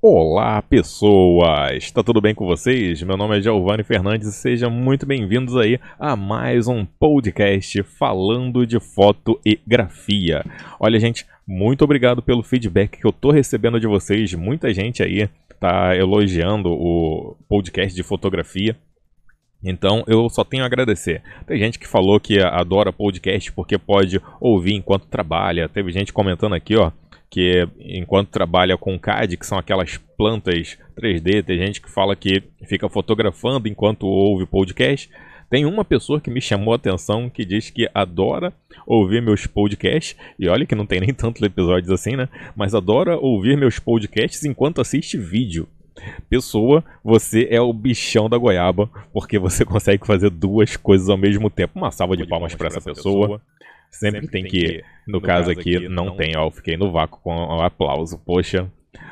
[0.00, 1.90] Olá, pessoas!
[1.90, 3.02] Tá tudo bem com vocês?
[3.02, 8.64] Meu nome é Giovanni Fernandes e sejam muito bem-vindos aí a mais um podcast falando
[8.64, 10.44] de foto e grafia.
[10.78, 14.32] Olha, gente, muito obrigado pelo feedback que eu tô recebendo de vocês.
[14.34, 15.28] Muita gente aí
[15.58, 18.76] tá elogiando o podcast de fotografia.
[19.64, 21.24] Então eu só tenho a agradecer.
[21.44, 25.68] Tem gente que falou que adora podcast porque pode ouvir enquanto trabalha.
[25.68, 26.92] Teve gente comentando aqui, ó
[27.30, 32.42] que enquanto trabalha com CAD, que são aquelas plantas 3D, tem gente que fala que
[32.66, 35.10] fica fotografando enquanto ouve podcast.
[35.50, 38.52] Tem uma pessoa que me chamou a atenção que diz que adora
[38.86, 42.28] ouvir meus podcasts, e olha que não tem nem tantos episódios assim, né?
[42.54, 45.66] Mas adora ouvir meus podcasts enquanto assiste vídeo.
[46.28, 51.50] Pessoa, você é o bichão da goiaba, porque você consegue fazer duas coisas ao mesmo
[51.50, 51.78] tempo.
[51.78, 53.40] Uma salva de palmas para essa pessoa.
[53.90, 58.18] Sempre, tem, que, no, caso, aqui, não, tem, ó, fiquei no vácuo com o aplauso,
[58.18, 58.70] poxa.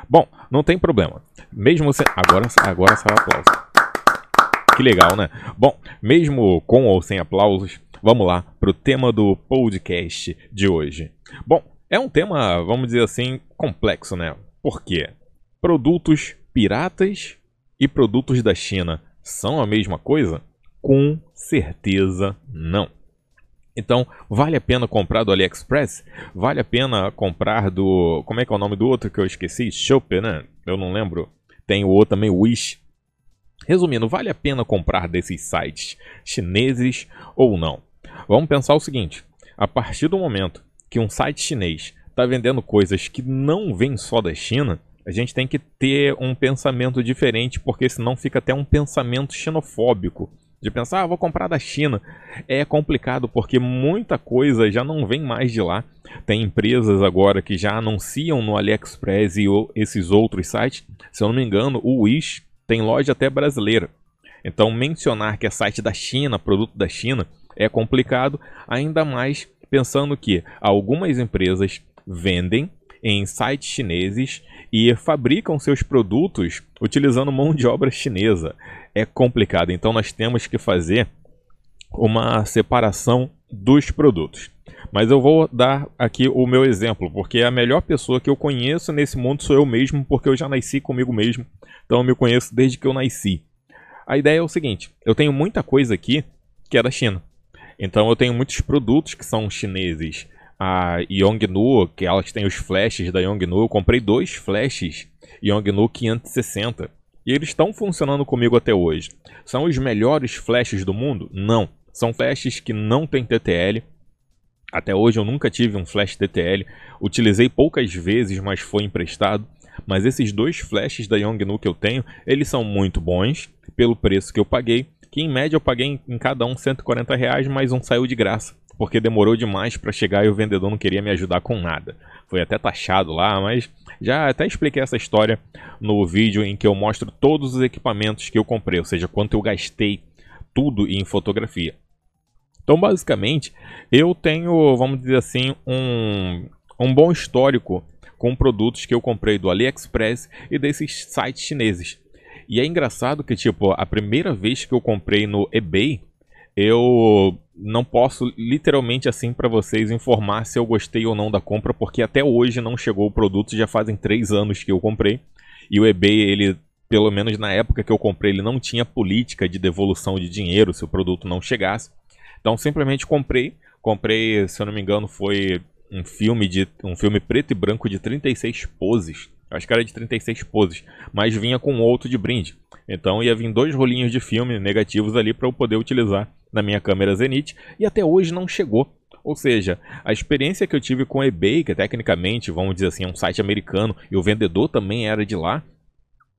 [0.09, 1.21] Bom, não tem problema.
[1.51, 2.05] Mesmo sem.
[2.15, 3.67] Agora, agora sai o aplauso.
[4.75, 5.29] Que legal, né?
[5.57, 11.11] Bom, mesmo com ou sem aplausos, vamos lá pro tema do podcast de hoje.
[11.45, 14.35] Bom, é um tema, vamos dizer assim, complexo, né?
[14.61, 15.09] Por quê?
[15.59, 17.37] Produtos piratas
[17.79, 20.41] e produtos da China são a mesma coisa?
[20.81, 22.96] Com certeza não.
[23.77, 26.03] Então, vale a pena comprar do AliExpress?
[26.33, 28.23] Vale a pena comprar do.
[28.25, 29.71] Como é que é o nome do outro que eu esqueci?
[29.71, 30.45] Shopee, né?
[30.65, 31.29] Eu não lembro.
[31.67, 32.79] Tem o outro também, Wish.
[33.67, 37.83] Resumindo, vale a pena comprar desses sites chineses ou não?
[38.27, 39.23] Vamos pensar o seguinte:
[39.55, 44.21] a partir do momento que um site chinês está vendendo coisas que não vêm só
[44.21, 48.65] da China, a gente tem que ter um pensamento diferente, porque senão fica até um
[48.65, 52.01] pensamento xenofóbico de pensar, ah, vou comprar da China.
[52.47, 55.83] É complicado porque muita coisa já não vem mais de lá.
[56.25, 60.83] Tem empresas agora que já anunciam no AliExpress e esses outros sites.
[61.11, 63.89] Se eu não me engano, o Wish tem loja até brasileira.
[64.43, 70.15] Então, mencionar que é site da China, produto da China, é complicado, ainda mais pensando
[70.15, 72.69] que algumas empresas vendem
[73.03, 78.55] em sites chineses e fabricam seus produtos utilizando mão de obra chinesa.
[78.93, 81.07] É complicado, então nós temos que fazer
[81.91, 84.51] uma separação dos produtos.
[84.91, 88.91] Mas eu vou dar aqui o meu exemplo, porque a melhor pessoa que eu conheço
[88.91, 91.45] nesse mundo sou eu mesmo, porque eu já nasci comigo mesmo.
[91.85, 93.41] Então eu me conheço desde que eu nasci.
[94.05, 96.23] A ideia é o seguinte: eu tenho muita coisa aqui
[96.69, 97.21] que é da China.
[97.79, 100.27] Então eu tenho muitos produtos que são chineses
[100.59, 103.63] a Yongnuo, que elas têm os flashes da Yongnuo.
[103.63, 105.07] Eu comprei dois flashes
[105.43, 106.89] Yongnuo 560
[107.25, 109.09] e eles estão funcionando comigo até hoje.
[109.45, 111.29] São os melhores flashes do mundo?
[111.33, 111.69] Não.
[111.93, 113.83] São flashes que não têm TTL.
[114.71, 116.65] Até hoje eu nunca tive um flash TTL.
[117.01, 119.47] Utilizei poucas vezes, mas foi emprestado.
[119.85, 124.33] Mas esses dois flashes da Yongnuo que eu tenho, eles são muito bons pelo preço
[124.33, 124.87] que eu paguei.
[125.11, 128.55] Que em média eu paguei em cada um 140 reais, mas um saiu de graça
[128.77, 131.95] porque demorou demais para chegar e o vendedor não queria me ajudar com nada.
[132.27, 133.69] Foi até taxado lá, mas
[134.01, 135.39] já até expliquei essa história
[135.79, 139.35] no vídeo em que eu mostro todos os equipamentos que eu comprei, ou seja, quanto
[139.35, 140.01] eu gastei
[140.53, 141.75] tudo em fotografia.
[142.63, 143.53] Então, basicamente,
[143.91, 146.49] eu tenho, vamos dizer assim, um,
[146.79, 147.83] um bom histórico
[148.17, 151.99] com produtos que eu comprei do AliExpress e desses sites chineses.
[152.49, 156.01] E é engraçado que, tipo, a primeira vez que eu comprei no eBay,
[156.57, 161.71] eu não posso literalmente assim para vocês informar se eu gostei ou não da compra,
[161.71, 165.19] porque até hoje não chegou o produto, já fazem três anos que eu comprei.
[165.69, 166.57] E o eBay, ele,
[166.89, 170.73] pelo menos na época que eu comprei, ele não tinha política de devolução de dinheiro
[170.73, 171.91] se o produto não chegasse.
[172.41, 173.53] Então simplesmente comprei.
[173.79, 177.87] Comprei, se eu não me engano, foi um filme de um filme preto e branco
[177.87, 179.29] de 36 poses.
[179.51, 182.55] Acho que era de 36 poses, mas vinha com outro de brinde.
[182.89, 186.79] Então ia vir dois rolinhos de filme negativos ali para eu poder utilizar na minha
[186.79, 188.91] câmera Zenith e até hoje não chegou.
[189.23, 193.07] Ou seja, a experiência que eu tive com eBay, que tecnicamente, vamos dizer assim, é
[193.07, 195.63] um site americano e o vendedor também era de lá,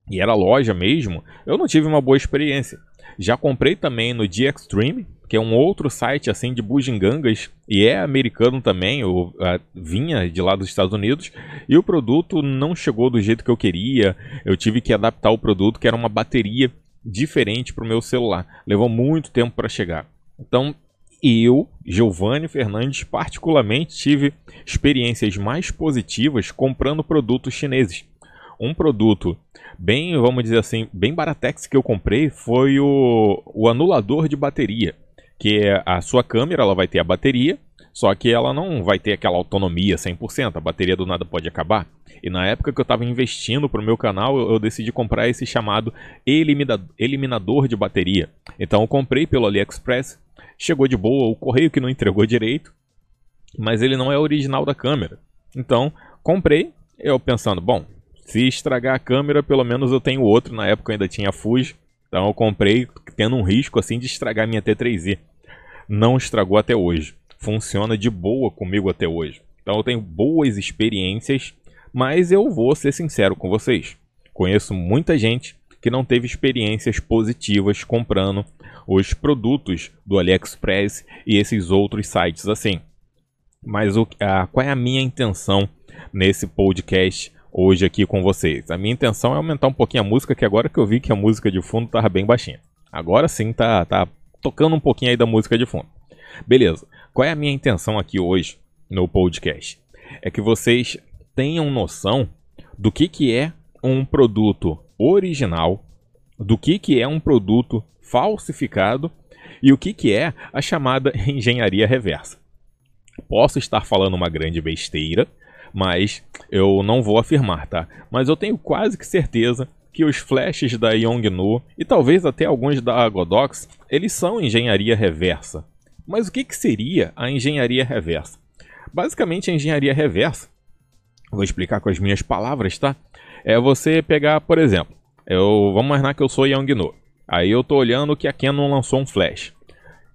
[0.09, 2.79] e era loja mesmo, eu não tive uma boa experiência.
[3.17, 7.99] Já comprei também no G-Extreme, que é um outro site assim de bugigangas e é
[7.99, 9.31] americano também, eu,
[9.75, 11.31] vinha de lá dos Estados Unidos,
[11.67, 14.17] e o produto não chegou do jeito que eu queria.
[14.43, 16.71] Eu tive que adaptar o produto, que era uma bateria
[17.03, 18.63] diferente para o meu celular.
[18.65, 20.07] Levou muito tempo para chegar.
[20.39, 20.75] Então,
[21.21, 24.33] eu, Giovanni Fernandes, particularmente tive
[24.65, 28.05] experiências mais positivas comprando produtos chineses.
[28.59, 29.37] Um produto
[29.77, 34.95] bem, vamos dizer assim, bem baratex que eu comprei foi o, o anulador de bateria,
[35.37, 37.57] que é a sua câmera, ela vai ter a bateria,
[37.93, 41.87] Só que ela não vai ter aquela autonomia 100%, a bateria do nada pode acabar.
[42.21, 45.27] E na época que eu estava investindo para o meu canal, eu, eu, decidi comprar
[45.29, 45.93] esse chamado
[46.25, 48.29] eliminador de bateria.
[48.59, 50.19] Então eu comprei pelo AliExpress,
[50.57, 52.73] chegou de boa, o correio que não entregou direito,
[53.57, 55.17] mas ele não é original da câmera.
[55.55, 55.91] Então
[56.21, 57.85] comprei, eu pensando, bom,
[58.25, 60.53] se estragar a câmera, pelo menos eu tenho outro.
[60.53, 61.75] Na época eu ainda tinha Fuji,
[62.07, 65.17] então eu comprei tendo um risco assim de estragar minha T3i.
[65.87, 69.41] Não estragou até hoje funciona de boa comigo até hoje.
[69.61, 71.53] Então eu tenho boas experiências,
[71.91, 73.97] mas eu vou ser sincero com vocês.
[74.33, 78.45] Conheço muita gente que não teve experiências positivas comprando
[78.85, 82.81] os produtos do AliExpress e esses outros sites assim.
[83.63, 85.67] Mas o, a, qual é a minha intenção
[86.11, 88.69] nesse podcast hoje aqui com vocês?
[88.69, 91.11] A minha intenção é aumentar um pouquinho a música, que agora que eu vi que
[91.11, 92.59] a música de fundo estava bem baixinha.
[92.91, 94.07] Agora sim tá, tá
[94.41, 95.87] tocando um pouquinho aí da música de fundo.
[96.47, 96.87] Beleza.
[97.13, 98.57] Qual é a minha intenção aqui hoje
[98.89, 99.79] no podcast?
[100.21, 100.97] É que vocês
[101.35, 102.29] tenham noção
[102.77, 103.51] do que, que é
[103.83, 105.83] um produto original,
[106.37, 109.11] do que, que é um produto falsificado
[109.61, 112.37] e o que, que é a chamada engenharia reversa.
[113.27, 115.27] Posso estar falando uma grande besteira,
[115.73, 117.87] mas eu não vou afirmar, tá?
[118.09, 122.79] Mas eu tenho quase que certeza que os flashes da Yongnuo e talvez até alguns
[122.81, 125.65] da Godox, eles são engenharia reversa.
[126.09, 128.39] Mas o que, que seria a engenharia reversa?
[128.91, 130.47] Basicamente, a engenharia reversa,
[131.31, 132.95] vou explicar com as minhas palavras, tá?
[133.45, 134.95] É você pegar, por exemplo,
[135.27, 136.95] eu, vamos imaginar que eu sou Yangno.
[137.27, 139.53] Aí eu tô olhando que a Canon lançou um flash.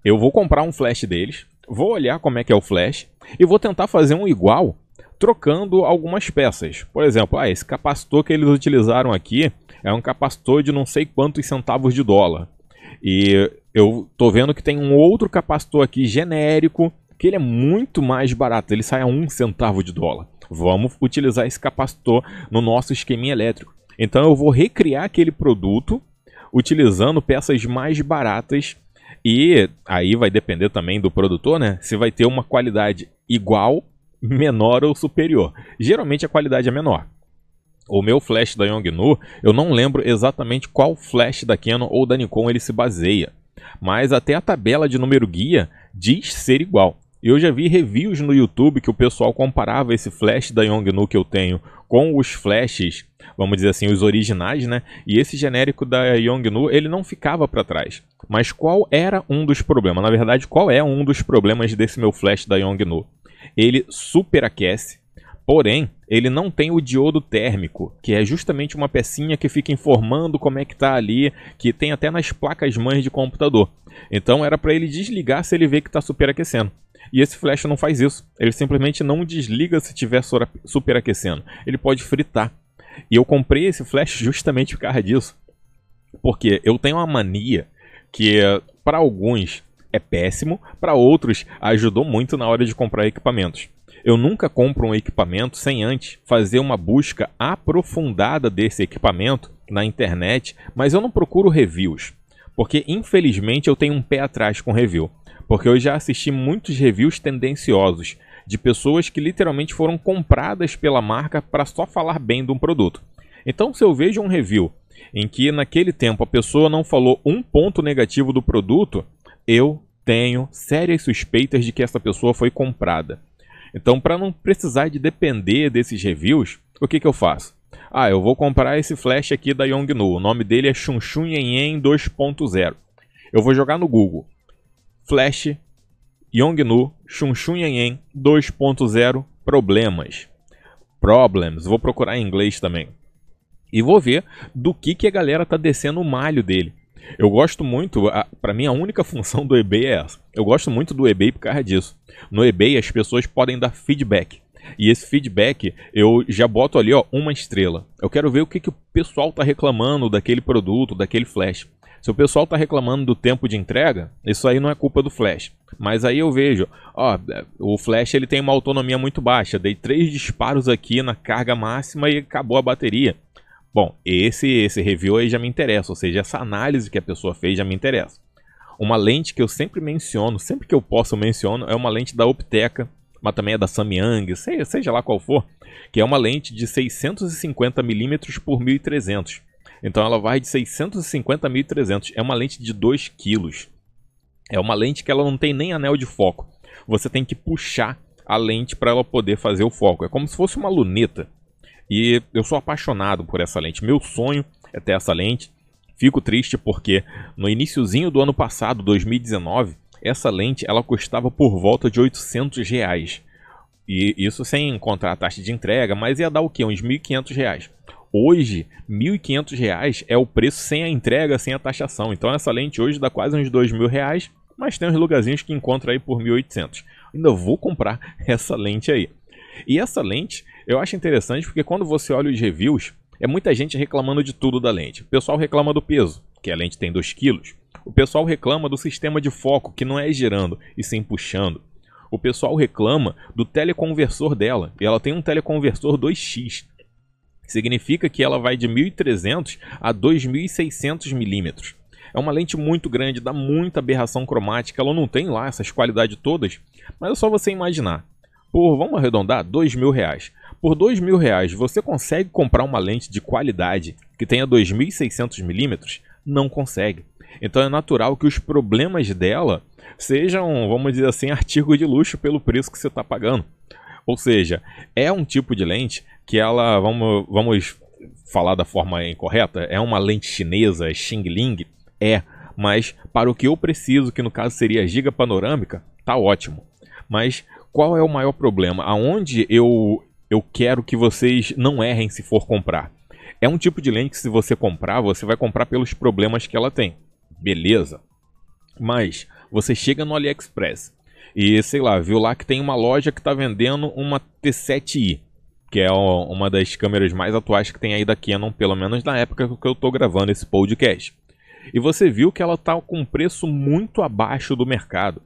[0.04, 3.06] Eu vou comprar um flash deles, vou olhar como é que é o flash
[3.38, 4.76] e vou tentar fazer um igual
[5.16, 6.84] trocando algumas peças.
[6.92, 9.52] Por exemplo, ah, esse capacitor que eles utilizaram aqui
[9.84, 12.48] é um capacitor de não sei quantos centavos de dólar.
[13.04, 18.00] E eu tô vendo que tem um outro capacitor aqui genérico, que ele é muito
[18.00, 20.26] mais barato, ele sai a um centavo de dólar.
[20.50, 23.74] Vamos utilizar esse capacitor no nosso esqueminha elétrico.
[23.98, 26.00] Então eu vou recriar aquele produto
[26.52, 28.76] utilizando peças mais baratas
[29.24, 31.78] e aí vai depender também do produtor, né?
[31.82, 33.84] Se vai ter uma qualidade igual,
[34.20, 35.52] menor ou superior.
[35.78, 37.06] Geralmente a qualidade é menor.
[37.88, 42.16] O meu flash da Yongnuo, eu não lembro exatamente qual flash da Canon ou da
[42.16, 43.32] Nikon ele se baseia
[43.80, 46.98] mas até a tabela de número guia diz ser igual.
[47.22, 51.16] Eu já vi reviews no YouTube que o pessoal comparava esse flash da Yongnuo que
[51.16, 54.82] eu tenho com os flashes, vamos dizer assim, os originais, né?
[55.06, 58.02] E esse genérico da Yongnuo, ele não ficava para trás.
[58.28, 60.02] Mas qual era um dos problemas?
[60.02, 63.06] Na verdade, qual é um dos problemas desse meu flash da Yongnuo?
[63.56, 64.98] Ele superaquece,
[65.46, 70.38] porém, ele não tem o diodo térmico, que é justamente uma pecinha que fica informando
[70.38, 73.70] como é que está ali, que tem até nas placas mães de computador.
[74.10, 76.70] Então era para ele desligar se ele vê que está superaquecendo.
[77.12, 78.26] E esse flash não faz isso.
[78.38, 80.22] Ele simplesmente não desliga se estiver
[80.64, 81.44] superaquecendo.
[81.66, 82.52] Ele pode fritar.
[83.10, 85.36] E eu comprei esse flash justamente por causa disso.
[86.22, 87.66] Porque eu tenho uma mania
[88.10, 88.40] que
[88.84, 89.63] para alguns
[89.94, 93.68] é péssimo, para outros ajudou muito na hora de comprar equipamentos.
[94.04, 100.56] Eu nunca compro um equipamento sem antes fazer uma busca aprofundada desse equipamento na internet,
[100.74, 102.12] mas eu não procuro reviews,
[102.56, 105.10] porque infelizmente eu tenho um pé atrás com review,
[105.46, 108.16] porque eu já assisti muitos reviews tendenciosos
[108.46, 113.00] de pessoas que literalmente foram compradas pela marca para só falar bem de um produto.
[113.46, 114.72] Então, se eu vejo um review
[115.14, 119.04] em que naquele tempo a pessoa não falou um ponto negativo do produto,
[119.46, 123.20] eu tenho sérias suspeitas de que essa pessoa foi comprada.
[123.74, 127.54] Então, para não precisar de depender desses reviews, o que, que eu faço?
[127.90, 130.16] Ah, eu vou comprar esse flash aqui da Yongnuo.
[130.16, 132.74] O nome dele é Chunchun Yen 2.0.
[133.32, 134.26] Eu vou jogar no Google.
[135.08, 135.56] Flash
[136.34, 140.28] Yongnuo Chunchun Yen 2.0 problemas.
[141.00, 141.64] Problems.
[141.64, 142.88] Vou procurar em inglês também.
[143.72, 144.24] E vou ver
[144.54, 146.72] do que, que a galera tá descendo o malho dele.
[147.18, 150.18] Eu gosto muito, para mim a única função do eBay é essa.
[150.34, 151.96] Eu gosto muito do eBay por causa disso.
[152.30, 154.40] No eBay as pessoas podem dar feedback.
[154.78, 157.86] E esse feedback eu já boto ali, ó, uma estrela.
[158.00, 161.68] Eu quero ver o que, que o pessoal está reclamando daquele produto, daquele flash.
[162.00, 165.08] Se o pessoal está reclamando do tempo de entrega, isso aí não é culpa do
[165.08, 165.50] flash.
[165.78, 167.18] Mas aí eu vejo, ó,
[167.58, 169.58] o flash ele tem uma autonomia muito baixa.
[169.58, 173.16] Dei três disparos aqui na carga máxima e acabou a bateria.
[173.74, 177.34] Bom, esse, esse review aí já me interessa, ou seja, essa análise que a pessoa
[177.34, 178.20] fez já me interessa.
[178.78, 182.16] Uma lente que eu sempre menciono, sempre que eu posso eu menciono, é uma lente
[182.16, 182.88] da Opteca,
[183.20, 185.44] mas também é da Samyang, seja, lá qual for,
[185.90, 189.42] que é uma lente de 650mm por 1300.
[189.82, 193.68] Então ela vai de 650 a 1300, é uma lente de 2 kg.
[194.52, 196.46] É uma lente que ela não tem nem anel de foco.
[196.86, 200.04] você tem que puxar a lente para ela poder fazer o foco.
[200.04, 201.28] É como se fosse uma luneta.
[201.90, 203.84] E eu sou apaixonado por essa lente.
[203.84, 205.50] Meu sonho é ter essa lente.
[205.96, 207.04] Fico triste porque
[207.36, 213.22] no iníciozinho do ano passado, 2019, essa lente ela custava por volta de 800 reais.
[213.86, 216.64] E isso sem encontrar a taxa de entrega, mas ia dar o quê?
[216.64, 217.70] Uns 1.500 reais.
[218.12, 222.12] Hoje, R$ 1.500 é o preço sem a entrega, sem a taxação.
[222.12, 225.92] Então essa lente hoje dá quase uns R$ 2.000, mas tem uns lugarzinhos que encontra
[225.92, 226.84] aí por 1.800.
[227.14, 229.10] Ainda vou comprar essa lente aí.
[229.66, 233.76] E essa lente eu acho interessante porque quando você olha os reviews, é muita gente
[233.76, 235.02] reclamando de tudo da lente.
[235.02, 237.40] O pessoal reclama do peso, que a lente tem 2 kg.
[237.84, 241.60] O pessoal reclama do sistema de foco, que não é girando e sim puxando.
[242.10, 246.64] O pessoal reclama do teleconversor dela, e ela tem um teleconversor 2x,
[247.46, 251.74] Significa que ela vai de 1300 a 2600 milímetros.
[252.14, 256.16] É uma lente muito grande, dá muita aberração cromática, ela não tem lá essas qualidades
[256.22, 256.60] todas,
[256.98, 258.06] mas é só você imaginar.
[258.54, 260.30] Por, vamos arredondar, dois mil reais.
[260.60, 266.00] Por dois mil reais, você consegue comprar uma lente de qualidade que tenha 2600 milímetros?
[266.24, 267.04] Não consegue.
[267.42, 269.60] Então é natural que os problemas dela
[269.98, 273.44] sejam, vamos dizer assim, artigo de luxo pelo preço que você está pagando.
[274.06, 274.62] Ou seja,
[274.94, 277.76] é um tipo de lente que ela, vamos, vamos
[278.32, 281.66] falar da forma incorreta, é uma lente chinesa, Xing Ling?
[282.00, 282.22] É,
[282.56, 286.62] mas para o que eu preciso, que no caso seria giga panorâmica, tá ótimo.
[287.08, 287.44] Mas
[287.74, 288.84] qual é o maior problema?
[288.84, 290.00] Aonde eu,
[290.30, 292.92] eu quero que vocês não errem se for comprar?
[293.40, 296.56] É um tipo de lente que se você comprar, você vai comprar pelos problemas que
[296.56, 296.96] ela tem.
[297.42, 298.00] Beleza.
[298.78, 300.94] Mas você chega no AliExpress
[301.34, 305.20] e, sei lá, viu lá que tem uma loja que está vendendo uma T7i
[305.68, 309.18] que é uma das câmeras mais atuais que tem aí da Canon, pelo menos na
[309.18, 311.12] época que eu estou gravando esse podcast.
[311.74, 315.20] E você viu que ela está com um preço muito abaixo do mercado.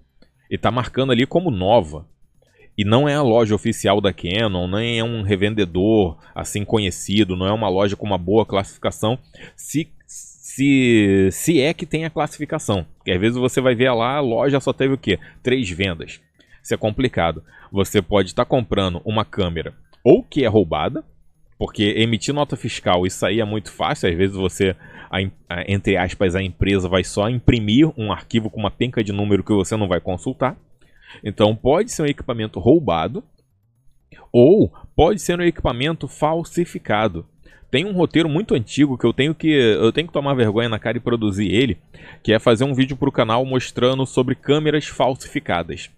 [0.51, 2.07] E está marcando ali como nova.
[2.79, 7.45] E não é a loja oficial da Canon, nem é um revendedor assim conhecido, não
[7.45, 9.19] é uma loja com uma boa classificação,
[9.57, 12.87] se, se, se é que tem a classificação.
[12.97, 15.19] Porque às vezes você vai ver lá, a loja só teve o quê?
[15.43, 16.21] Três vendas.
[16.63, 17.43] Isso é complicado.
[17.73, 21.05] Você pode estar tá comprando uma câmera ou que é roubada,
[21.59, 24.09] porque emitir nota fiscal, isso aí é muito fácil.
[24.09, 24.77] Às vezes você,
[25.11, 25.19] a,
[25.49, 29.43] a, entre aspas, a empresa vai só imprimir um arquivo com uma penca de número
[29.43, 30.57] que você não vai consultar.
[31.23, 33.23] Então pode ser um equipamento roubado
[34.33, 37.27] ou pode ser um equipamento falsificado.
[37.71, 40.79] Tem um roteiro muito antigo que eu tenho que eu tenho que tomar vergonha na
[40.79, 41.79] cara e produzir ele,
[42.23, 45.91] que é fazer um vídeo para o canal mostrando sobre câmeras falsificadas.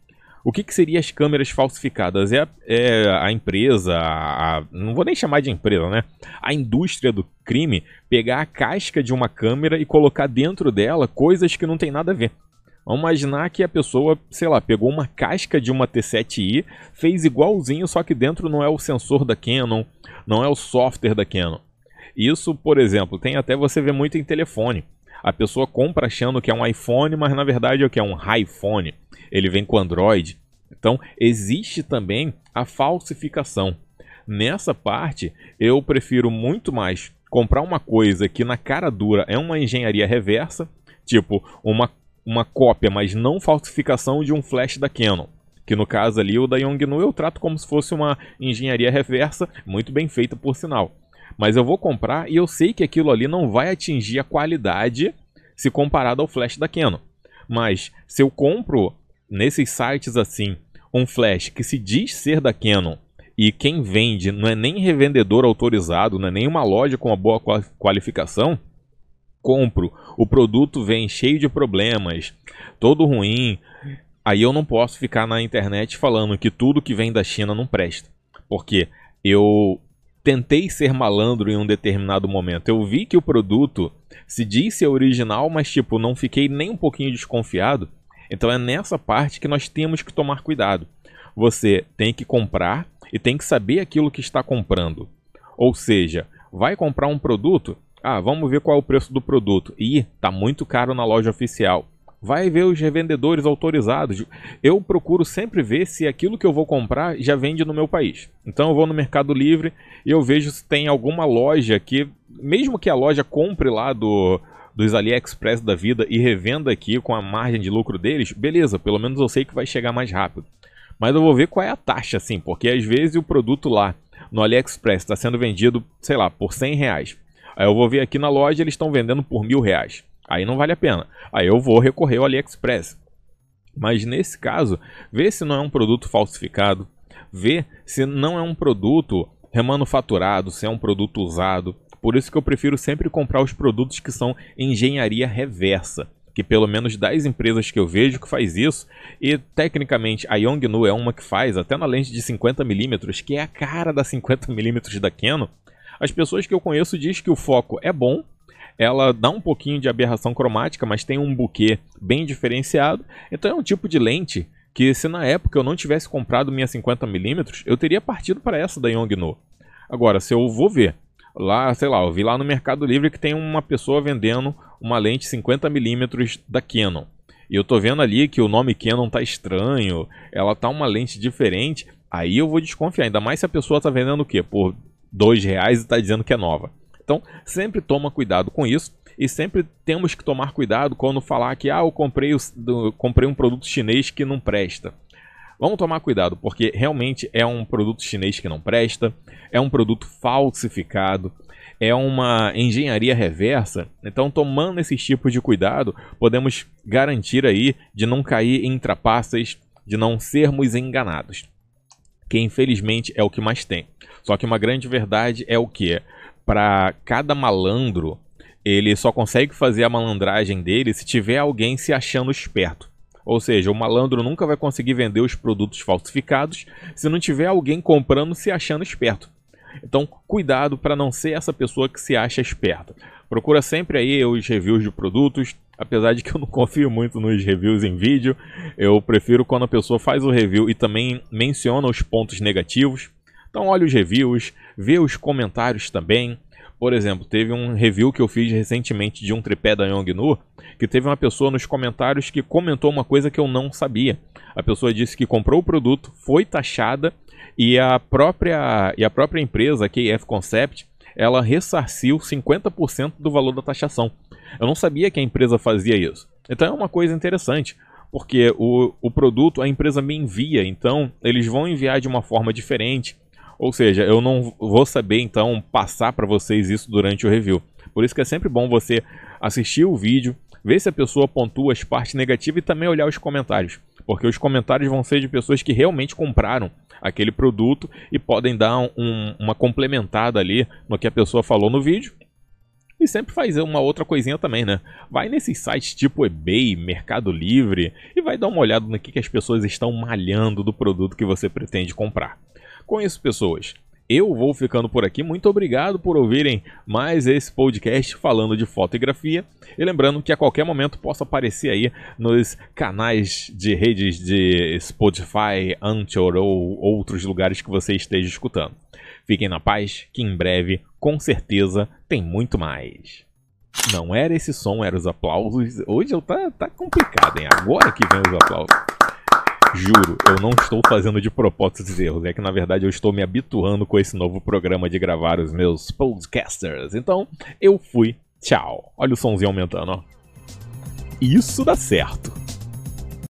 [0.43, 2.33] O que, que seriam as câmeras falsificadas?
[2.33, 6.03] É a, é a empresa, a, não vou nem chamar de empresa, né?
[6.41, 11.55] A indústria do crime pegar a casca de uma câmera e colocar dentro dela coisas
[11.57, 12.33] que não tem nada a ver.
[12.85, 17.87] Vamos imaginar que a pessoa, sei lá, pegou uma casca de uma T7i, fez igualzinho,
[17.87, 19.85] só que dentro não é o sensor da Canon,
[20.27, 21.59] não é o software da Canon.
[22.17, 24.85] Isso, por exemplo, tem até você ver muito em telefone.
[25.23, 28.03] A pessoa compra achando que é um iPhone, mas na verdade é o que é
[28.03, 28.95] um iPhone
[29.31, 30.39] ele vem com Android.
[30.71, 33.77] Então, existe também a falsificação.
[34.27, 39.59] Nessa parte, eu prefiro muito mais comprar uma coisa que na cara dura é uma
[39.59, 40.69] engenharia reversa,
[41.05, 41.91] tipo uma,
[42.25, 45.27] uma cópia, mas não falsificação de um flash da Canon.
[45.67, 49.49] Que no caso ali, o da Yongnuo eu trato como se fosse uma engenharia reversa,
[49.65, 50.93] muito bem feita por sinal.
[51.39, 55.15] Mas eu vou comprar e eu sei que aquilo ali não vai atingir a qualidade
[55.57, 56.99] se comparado ao flash da Canon.
[57.49, 58.95] Mas se eu compro
[59.31, 60.57] nesses sites assim,
[60.93, 62.97] um flash que se diz ser da Canon
[63.39, 67.17] e quem vende não é nem revendedor autorizado, não é nem uma loja com uma
[67.17, 67.41] boa
[67.79, 68.59] qualificação,
[69.43, 72.35] compro, o produto vem cheio de problemas,
[72.79, 73.59] todo ruim,
[74.25, 77.67] aí eu não posso ficar na internet falando que tudo que vem da China não
[77.67, 78.09] presta.
[78.49, 78.89] Porque
[79.25, 79.81] eu
[80.23, 82.69] tentei ser malandro em um determinado momento.
[82.69, 83.93] Eu vi que o produto
[84.27, 87.89] se disse original, mas tipo, não fiquei nem um pouquinho desconfiado.
[88.31, 90.87] Então é nessa parte que nós temos que tomar cuidado.
[91.35, 95.09] Você tem que comprar e tem que saber aquilo que está comprando.
[95.57, 97.77] Ou seja, vai comprar um produto?
[98.03, 99.75] Ah, vamos ver qual é o preço do produto.
[99.79, 101.87] Ih, tá muito caro na loja oficial.
[102.23, 104.25] Vai ver os revendedores autorizados.
[104.63, 108.31] Eu procuro sempre ver se aquilo que eu vou comprar já vende no meu país.
[108.45, 109.73] Então eu vou no Mercado Livre
[110.05, 114.41] e eu vejo se tem alguma loja que, mesmo que a loja compre lá do,
[114.75, 118.99] dos AliExpress da vida e revenda aqui com a margem de lucro deles, beleza, pelo
[118.99, 120.47] menos eu sei que vai chegar mais rápido.
[120.99, 123.95] Mas eu vou ver qual é a taxa, assim, porque às vezes o produto lá
[124.31, 127.19] no AliExpress está sendo vendido, sei lá, por 100 reais.
[127.61, 130.03] Aí eu vou ver aqui na loja eles estão vendendo por mil reais.
[130.27, 131.07] Aí não vale a pena.
[131.31, 132.99] Aí eu vou recorrer ao AliExpress.
[133.77, 134.81] Mas nesse caso,
[135.13, 136.89] vê se não é um produto falsificado,
[137.31, 141.77] vê se não é um produto remanufaturado, se é um produto usado.
[142.01, 146.69] Por isso que eu prefiro sempre comprar os produtos que são engenharia reversa que pelo
[146.69, 148.87] menos das empresas que eu vejo que faz isso,
[149.21, 153.43] e tecnicamente a Yongnuo é uma que faz, até na lente de 50mm, que é
[153.43, 155.49] a cara da 50mm da Canon,
[156.01, 158.25] as pessoas que eu conheço dizem que o foco é bom,
[158.79, 163.55] ela dá um pouquinho de aberração cromática, mas tem um buquê bem diferenciado, então é
[163.55, 167.77] um tipo de lente que se na época eu não tivesse comprado minha 50mm, eu
[167.77, 169.37] teria partido para essa da Yongnuo.
[169.89, 170.95] Agora, se eu vou ver
[171.35, 174.97] lá, sei lá, eu vi lá no Mercado Livre que tem uma pessoa vendendo uma
[174.99, 177.05] lente 50mm da Canon.
[177.51, 181.19] E eu tô vendo ali que o nome Canon tá estranho, ela tá uma lente
[181.19, 184.43] diferente, aí eu vou desconfiar, ainda mais se a pessoa tá vendendo o quê?
[184.43, 184.75] Por
[185.13, 186.71] dois reais e tá dizendo que é nova.
[187.03, 191.69] Então, sempre toma cuidado com isso e sempre temos que tomar cuidado quando falar que
[191.69, 192.31] ah, eu comprei,
[192.97, 194.95] comprei um produto chinês que não presta.
[195.59, 199.13] Vamos tomar cuidado, porque realmente é um produto chinês que não presta,
[199.53, 201.31] é um produto falsificado,
[201.79, 203.87] é uma engenharia reversa.
[204.03, 209.99] Então, tomando esses tipos de cuidado, podemos garantir aí de não cair em trapaças, de
[209.99, 211.45] não sermos enganados.
[212.31, 213.87] Que infelizmente é o que mais tem.
[214.23, 216.01] Só que uma grande verdade é o que?
[216.47, 218.19] Para cada malandro,
[218.65, 222.89] ele só consegue fazer a malandragem dele se tiver alguém se achando esperto.
[223.25, 227.81] Ou seja, o malandro nunca vai conseguir vender os produtos falsificados se não tiver alguém
[227.81, 229.29] comprando se achando esperto.
[229.83, 232.95] Então, cuidado para não ser essa pessoa que se acha esperta.
[233.29, 237.43] Procura sempre aí os reviews de produtos, apesar de que eu não confio muito nos
[237.43, 238.37] reviews em vídeo.
[238.77, 243.11] Eu prefiro quando a pessoa faz o review e também menciona os pontos negativos.
[243.49, 246.39] Então, olha os reviews, vê os comentários também.
[246.79, 250.39] Por exemplo, teve um review que eu fiz recentemente de um tripé da Yongnuo,
[250.79, 254.19] que teve uma pessoa nos comentários que comentou uma coisa que eu não sabia.
[254.55, 257.13] A pessoa disse que comprou o produto, foi taxada
[257.59, 260.87] e a própria, e a própria empresa, a KF Concept,
[261.21, 264.11] ela ressarciu 50% do valor da taxação.
[264.59, 266.27] Eu não sabia que a empresa fazia isso.
[266.49, 267.77] Então é uma coisa interessante,
[268.11, 272.55] porque o, o produto a empresa me envia, então eles vão enviar de uma forma
[272.55, 273.19] diferente.
[273.59, 277.63] Ou seja, eu não vou saber então passar para vocês isso durante o review.
[277.93, 279.03] Por isso que é sempre bom você
[279.39, 283.19] assistir o vídeo, ver se a pessoa pontua as partes negativas e também olhar os
[283.19, 283.79] comentários.
[284.11, 286.69] Porque os comentários vão ser de pessoas que realmente compraram
[287.01, 291.81] aquele produto e podem dar um, uma complementada ali no que a pessoa falou no
[291.81, 292.13] vídeo.
[292.99, 294.81] E sempre faz uma outra coisinha também, né?
[295.09, 299.19] Vai nesses sites tipo eBay, Mercado Livre e vai dar uma olhada no que, que
[299.21, 302.37] as pessoas estão malhando do produto que você pretende comprar.
[302.85, 303.75] Com isso, pessoas,
[304.11, 305.23] eu vou ficando por aqui.
[305.23, 309.45] Muito obrigado por ouvirem mais esse podcast falando de fotografia.
[309.79, 315.77] E lembrando que a qualquer momento posso aparecer aí nos canais de redes de Spotify,
[315.81, 318.75] Anchor ou outros lugares que você esteja escutando.
[319.25, 323.25] Fiquem na paz, que em breve, com certeza, tem muito mais.
[323.93, 325.81] Não era esse som, eram os aplausos.
[325.87, 327.47] Hoje eu tá, tá complicado, hein?
[327.53, 329.00] Agora que vem os aplausos.
[329.75, 332.25] Juro, eu não estou fazendo de propósito esses erros.
[332.25, 335.53] É que na verdade eu estou me habituando com esse novo programa de gravar os
[335.53, 336.95] meus podcasters.
[336.95, 337.29] Então,
[337.61, 338.17] eu fui.
[338.41, 338.93] Tchau.
[338.97, 340.03] Olha o somzinho aumentando, ó.
[341.21, 342.33] Isso dá certo.